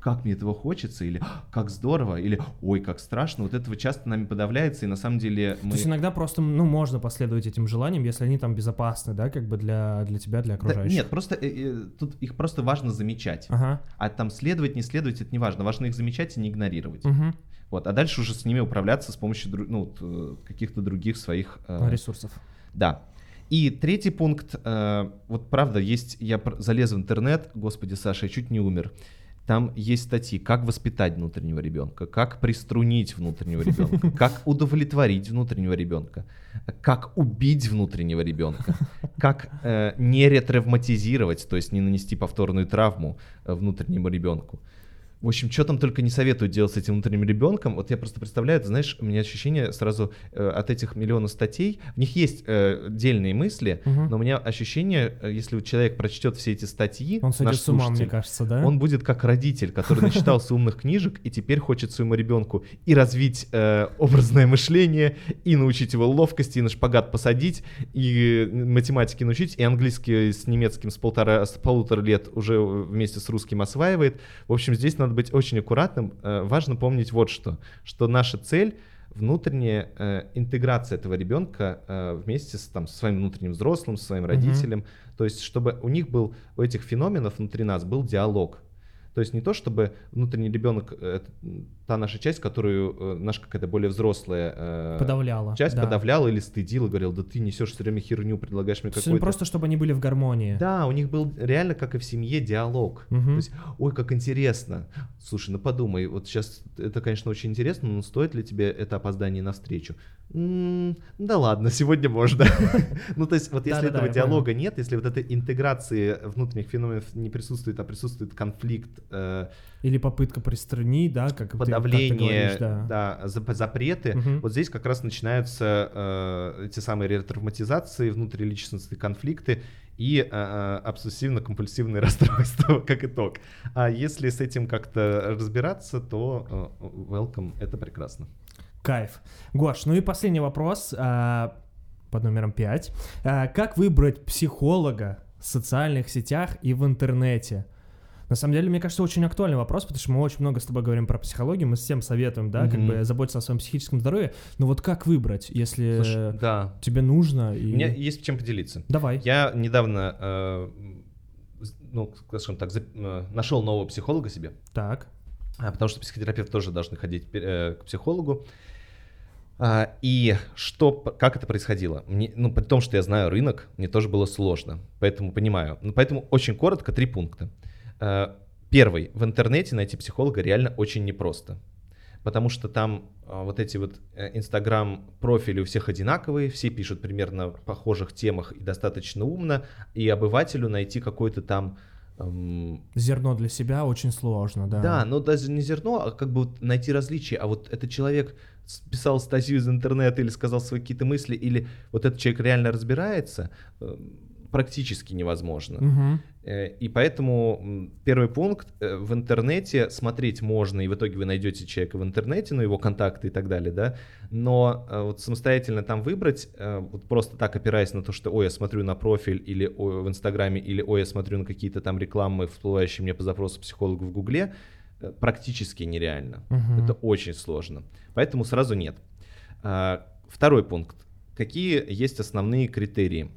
[0.03, 4.25] как мне этого хочется, или как здорово, или ой, как страшно, вот этого часто нами
[4.25, 5.71] подавляется, и на самом деле мы...
[5.71, 9.47] То есть иногда просто, ну, можно последовать этим желаниям, если они там безопасны, да, как
[9.47, 10.91] бы для, для тебя, для окружающих.
[10.91, 13.45] Да, нет, просто э, э, тут их просто важно замечать.
[13.49, 13.81] Ага.
[13.97, 15.63] А там следовать, не следовать, это не важно.
[15.63, 17.05] Важно их замечать и не игнорировать.
[17.05, 17.33] Угу.
[17.69, 21.59] Вот, а дальше уже с ними управляться с помощью ну, э, каких-то других своих...
[21.69, 22.31] Э, Ресурсов.
[22.73, 23.03] Да.
[23.49, 28.51] И третий пункт, э, вот правда, есть, я залез в интернет, господи, Саша, я чуть
[28.51, 28.91] не умер.
[29.45, 36.25] Там есть статьи, как воспитать внутреннего ребенка, как приструнить внутреннего ребенка, как удовлетворить внутреннего ребенка,
[36.81, 38.75] как убить внутреннего ребенка,
[39.17, 44.59] как э, не ретравматизировать, то есть не нанести повторную травму э, внутреннему ребенку.
[45.23, 47.75] В общем, что там только не советуют делать с этим внутренним ребенком.
[47.75, 51.79] Вот я просто представляю, ты знаешь, у меня ощущение сразу э, от этих миллионов статей,
[51.95, 54.01] в них есть э, дельные мысли, угу.
[54.09, 57.89] но у меня ощущение, э, если человек прочтет все эти статьи, он сойдет с ума,
[57.89, 58.65] мне кажется, да?
[58.65, 63.47] Он будет как родитель, который начитался умных книжек и теперь хочет своему ребенку и развить
[63.53, 69.63] э, образное мышление, и научить его ловкости, и на шпагат посадить, и математики научить, и
[69.63, 74.19] английский с немецким с полтора, с полутора лет уже вместе с русским осваивает.
[74.49, 76.13] В общем, здесь надо надо быть очень аккуратным.
[76.23, 78.75] Э, важно помнить вот что, что наша цель
[79.15, 84.25] внутренняя э, интеграция этого ребенка э, вместе с там, со своим внутренним взрослым, со своим
[84.25, 84.79] родителем.
[84.79, 85.17] Mm-hmm.
[85.17, 88.59] То есть, чтобы у них был, у этих феноменов внутри нас был диалог.
[89.13, 91.19] То есть не то, чтобы внутренний ребенок, э,
[91.85, 95.83] та наша часть, которую э, наша какая-то более взрослая э, подавляла, часть да.
[95.83, 99.17] подавляла или стыдила, говорил, да ты несешь все время херню, предлагаешь мне какой-то...
[99.17, 100.57] Просто чтобы они были в гармонии.
[100.57, 103.05] Да, у них был реально, как и в семье, диалог.
[103.09, 103.21] Угу.
[103.21, 104.87] То есть, ой, как интересно.
[105.19, 109.43] Слушай, ну подумай, вот сейчас это, конечно, очень интересно, но стоит ли тебе это опоздание
[109.43, 109.95] на встречу?
[110.33, 112.45] да ладно, сегодня можно.
[113.15, 117.29] ну, то есть, вот если этого диалога нет, если вот этой интеграции внутренних феноменов не
[117.29, 118.99] присутствует, а присутствует конфликт.
[119.11, 119.49] Э,
[119.83, 123.19] Или попытка пристранить, да, как подавление, да.
[123.25, 124.17] запреты.
[124.41, 129.63] Вот здесь как раз начинаются э, эти самые ретравматизации, внутриличностные конфликты
[129.97, 133.37] и э, обсессивно-компульсивные расстройства как итог.
[133.75, 138.27] А если с этим как-то разбираться, то welcome, это прекрасно.
[138.83, 139.21] Кайф.
[139.53, 141.55] Гош, ну и последний вопрос а,
[142.11, 142.91] под номером 5.
[143.23, 147.65] А, как выбрать психолога в социальных сетях и в интернете?
[148.33, 150.81] На самом деле, мне кажется, очень актуальный вопрос, потому что мы очень много с тобой
[150.81, 152.71] говорим про психологию, мы всем советуем, да, mm-hmm.
[152.71, 154.33] как бы заботиться о своем психическом здоровье.
[154.57, 156.73] Но вот как выбрать, если Слушай, да.
[156.81, 157.55] тебе нужно?
[157.55, 157.63] И...
[157.73, 158.81] У меня есть чем поделиться.
[158.89, 159.21] Давай.
[159.23, 160.69] Я недавно, э,
[161.91, 164.53] ну, скажем так, э, нашел нового психолога себе.
[164.73, 165.05] Так.
[165.59, 168.47] А, потому что психотерапевты тоже должны ходить э, к психологу.
[169.59, 172.03] А, и что, как это происходило?
[172.07, 175.77] Мне, ну, при том, что я знаю рынок, мне тоже было сложно, поэтому понимаю.
[175.83, 177.51] Ну, поэтому очень коротко три пункта.
[178.03, 178.35] А,
[178.69, 181.57] первый, в интернете найти психолога реально очень непросто,
[182.23, 187.01] потому что там а, вот эти вот э, инстаграм профили у всех одинаковые, все пишут
[187.01, 189.63] примерно в похожих темах и достаточно умно,
[189.93, 191.77] и обывателю найти какой-то там
[192.93, 194.81] Зерно для себя очень сложно, да.
[194.81, 197.37] Да, но даже не зерно, а как бы вот найти различия.
[197.37, 198.35] А вот этот человек
[198.91, 203.49] писал статью из интернета или сказал свои какие-то мысли, или вот этот человек реально разбирается,
[203.81, 203.95] э,
[204.53, 205.77] практически невозможно.
[206.45, 206.51] Угу.
[206.79, 211.97] И поэтому первый пункт э, в интернете смотреть можно, и в итоге вы найдете человека
[211.97, 213.97] в интернете, ну его контакты и так далее, да.
[214.31, 218.83] Но вот самостоятельно там выбрать, вот просто так опираясь на то, что ой, я смотрю
[218.83, 223.03] на профиль или ой, в Инстаграме, или ой, я смотрю на какие-то там рекламы, всплывающие
[223.03, 224.53] мне по запросу психолога в Гугле,
[225.19, 226.43] практически нереально.
[226.49, 226.83] Угу.
[226.83, 227.83] Это очень сложно.
[228.13, 228.95] Поэтому сразу нет.
[229.63, 230.97] А, второй пункт.
[231.35, 233.31] Какие есть основные критерии?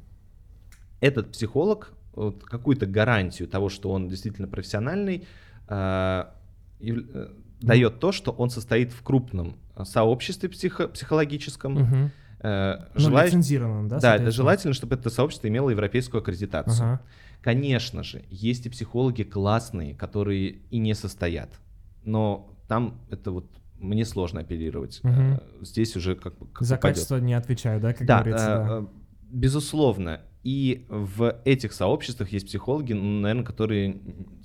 [0.99, 5.27] Этот психолог вот, какую-то гарантию того, что он действительно профессиональный,
[5.67, 6.33] а,
[6.79, 7.27] э,
[7.61, 11.77] дает то, что он состоит в крупном сообществе психо- психологическом.
[11.77, 12.11] Угу.
[12.39, 13.99] Э, ну, лицензированном, да?
[13.99, 16.85] Да, это желательно, чтобы это сообщество имело европейскую аккредитацию.
[16.85, 17.01] Ага.
[17.41, 21.49] Конечно же, есть и психологи классные, которые и не состоят.
[22.03, 23.45] Но там это вот
[23.79, 25.01] мне сложно оперировать.
[25.03, 25.65] Угу.
[25.65, 26.47] Здесь уже как бы...
[26.59, 28.45] За качество не отвечаю, да, как да, говорится?
[28.45, 28.67] Да.
[28.69, 28.85] Э,
[29.29, 33.99] безусловно, и в этих сообществах есть психологи, ну, наверное, которые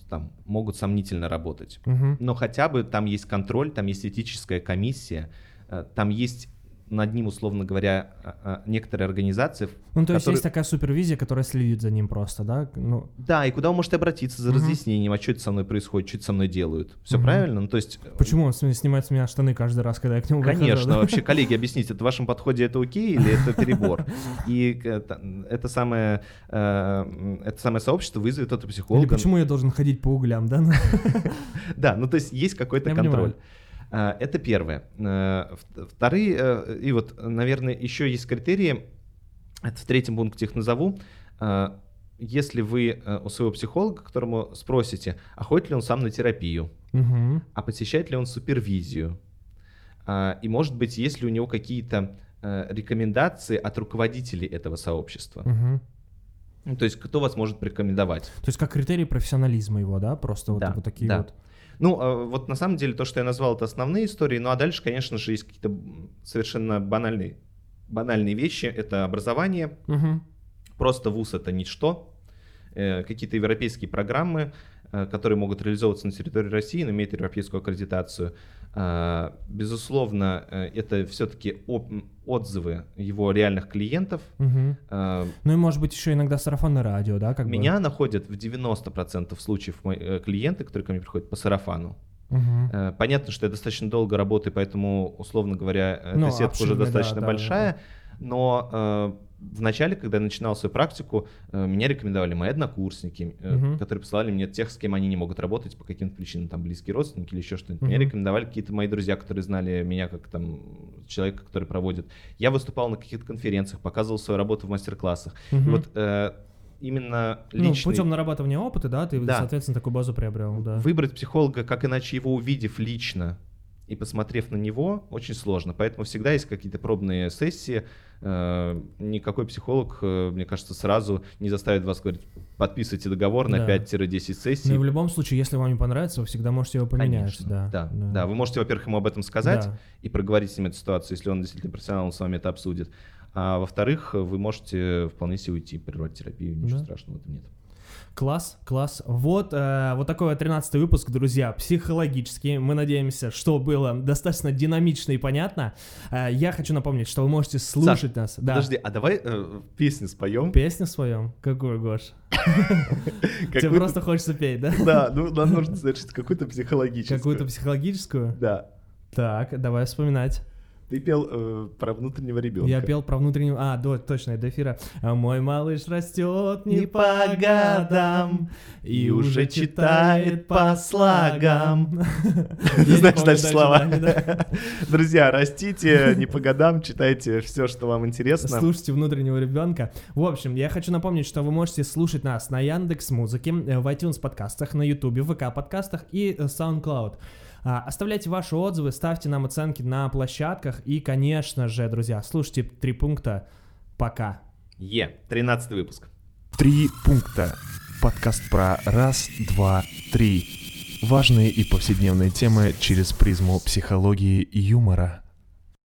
[0.08, 1.80] там могут сомнительно работать.
[1.86, 2.16] Мгм.
[2.20, 5.30] Но хотя бы там есть контроль, там есть этическая комиссия,
[5.68, 6.48] э, там есть
[6.92, 9.68] над ним, условно говоря, а, а, некоторые организации.
[9.94, 12.70] Ну, то есть которые- есть такая супервизия, которая следит за ним просто, да?
[12.76, 14.58] Ну, Да, и куда вы можете обратиться за Мгм.
[14.58, 16.96] разъяснением, а что это со мной происходит, что это со мной делают.
[17.02, 17.24] Все Мгм.
[17.24, 17.60] правильно?
[17.62, 17.98] Ну, то есть...
[18.04, 20.88] э, почему он снимает с меня штаны каждый раз, когда я к нему Конечно, прихожу,
[20.90, 20.98] да?
[20.98, 24.04] вообще, коллеги, объясните, это в вашем подходе это окей или это перебор?
[24.46, 29.08] И это, это самое, э, это самое сообщество вызовет Или психолога.
[29.08, 30.62] почему я должен ходить по углям, да?
[31.76, 33.34] Да, ну то есть есть какой-то контроль.
[33.92, 34.84] А, Это первое.
[34.96, 38.86] В- Вторые, э, и вот, наверное, еще есть критерии,
[39.62, 40.98] это в третьем пункте их назову.
[41.38, 41.78] А,
[42.18, 46.70] Если вы э, у своего психолога, которому спросите, а ходит ли он сам на терапию,
[46.92, 47.42] Мгм.
[47.54, 49.18] а посещает ли он супервизию,
[50.06, 55.44] А, и, может быть, есть ли у него какие-то э, рекомендации от руководителей этого сообщества.
[56.64, 58.24] Ну, То есть, кто вас может порекомендовать?
[58.40, 60.16] То есть как критерий профессионализма его, да?
[60.16, 61.18] Просто вот, Да, вот такие да.
[61.18, 61.34] вот.
[61.82, 64.38] Ну, э, вот на самом деле то, что я назвал, это основные истории.
[64.38, 65.76] Ну, а дальше, конечно же, есть какие-то
[66.22, 67.38] совершенно банальные,
[67.88, 68.66] банальные вещи.
[68.66, 69.76] Это образование.
[69.88, 70.22] Мгм.
[70.78, 72.14] Просто вуз— это ничто.
[72.76, 74.52] Э, Какие-то европейские программы,
[74.92, 78.34] которые могут реализовываться на территории России, но имеют европейскую аккредитацию.
[78.74, 81.62] А, Безусловно, э, это все-таки
[82.26, 84.22] отзывы его реальных клиентов.
[84.38, 84.76] Мгм.
[84.90, 87.34] А, Ну и может быть еще иногда сарафанное радио, да?
[87.34, 87.52] Как бы?
[87.52, 91.96] Меня находят в 90% случаев мои, э, клиенты, которые ко мне приходят по сарафану.
[92.30, 96.72] Э, Понятно, что я достаточно долго работаю, поэтому, условно говоря, э, Ну, эта сетка уже
[96.72, 97.78] обширная, да, достаточно да, большая.
[98.22, 99.12] Но э,
[99.54, 103.78] в начале, когда я начинал свою практику, э, меня рекомендовали мои однокурсники, Мгм.
[103.78, 106.94] которые посылали мне тех, с кем они не могут работать по каким-то причинам, там близкие
[106.94, 107.82] родственники или еще что-нибудь.
[107.88, 108.06] Меня Мгм.
[108.06, 110.60] рекомендовали какие-то мои друзья, которые знали меня как там
[111.06, 112.06] человека, который проводит.
[112.38, 115.34] Я выступал на каких-то конференциях, показывал свою работу в мастер-классах.
[115.50, 115.70] И Мгм.
[115.72, 116.32] вот э,
[116.80, 117.90] именно Ну, личный...
[117.92, 119.38] путем нарабатывания опыта, да, ты, Да.
[119.38, 120.78] соответственно, такую базу приобрел, да.
[120.78, 123.38] Выбрать психолога, как иначе его увидев лично
[123.88, 125.74] и посмотрев на него, очень сложно.
[125.74, 127.82] Поэтому всегда есть какие-то пробные сессии.
[128.20, 132.22] Э, Никакой психолог, э, мне кажется, сразу не заставит вас говорить,
[132.56, 133.66] подписывайте договор на Да.
[133.66, 134.72] 5-10 сессий.
[134.72, 137.36] Ну в любом случае, если вам не понравится, вы всегда можете его поменять.
[137.36, 138.26] Конечно, да, да, да.
[138.26, 139.78] Вы можете, во-первых, ему об этом сказать Да.
[140.02, 142.90] и проговорить с ним эту ситуацию, если он действительно профессионал, он с вами это обсудит.
[143.34, 146.84] А во-вторых, вы можете вполне себе уйти, прервать терапию, ничего Да.
[146.84, 147.42] страшного в этом нет.
[148.14, 149.02] Класс, класс.
[149.06, 152.58] Вот, э, вот такой вот 13 выпуск, друзья, психологический.
[152.58, 155.72] Мы надеемся, что было достаточно динамично и понятно.
[156.10, 158.34] Э, я хочу напомнить, что вы можете слушать нас.
[158.36, 158.54] Да.
[158.54, 160.52] Подожди, а давай э, песню споем?
[160.52, 161.32] Песню своем?
[161.40, 162.12] Какую, Гош?
[162.30, 164.74] Тебе просто хочется петь, да?
[164.84, 167.18] Да, ну нам нужно совершить какую-то психологическую.
[167.18, 168.36] Какую-то психологическую?
[168.38, 168.66] Да.
[169.14, 170.42] Так, давай вспоминать.
[170.92, 172.68] Ты пел э, про внутреннего ребенка.
[172.68, 173.56] Я пел про внутреннюю...
[173.58, 174.78] А, да, точно, до эфира.
[175.00, 178.50] Мой малыш растет не по годам
[178.82, 182.02] и уже читает по слогам.
[182.76, 183.86] Я знаешь дальше слова.
[184.90, 188.58] Друзья, растите не по годам, читайте все, что вам интересно.
[188.58, 189.92] Слушайте внутреннего ребенка.
[190.14, 194.20] В общем, я хочу напомнить, что вы можете слушать нас на Яндекс Музыке, в iTunes
[194.20, 197.14] подкастах, на Ютубе, в ВК подкастах и э, SoundCloud.
[197.64, 202.92] А, Оставляйте ваши отзывы, ставьте нам оценки на площадках и, конечно же, друзья, слушайте три
[202.92, 203.48] пункта.
[203.96, 204.42] Пока.
[204.78, 206.08] Е, 13 выпуск.
[206.58, 207.56] Три пункта.
[208.00, 210.48] Подкаст про раз, два, три.
[211.02, 215.21] Важные и повседневные темы через призму психологии и юмора.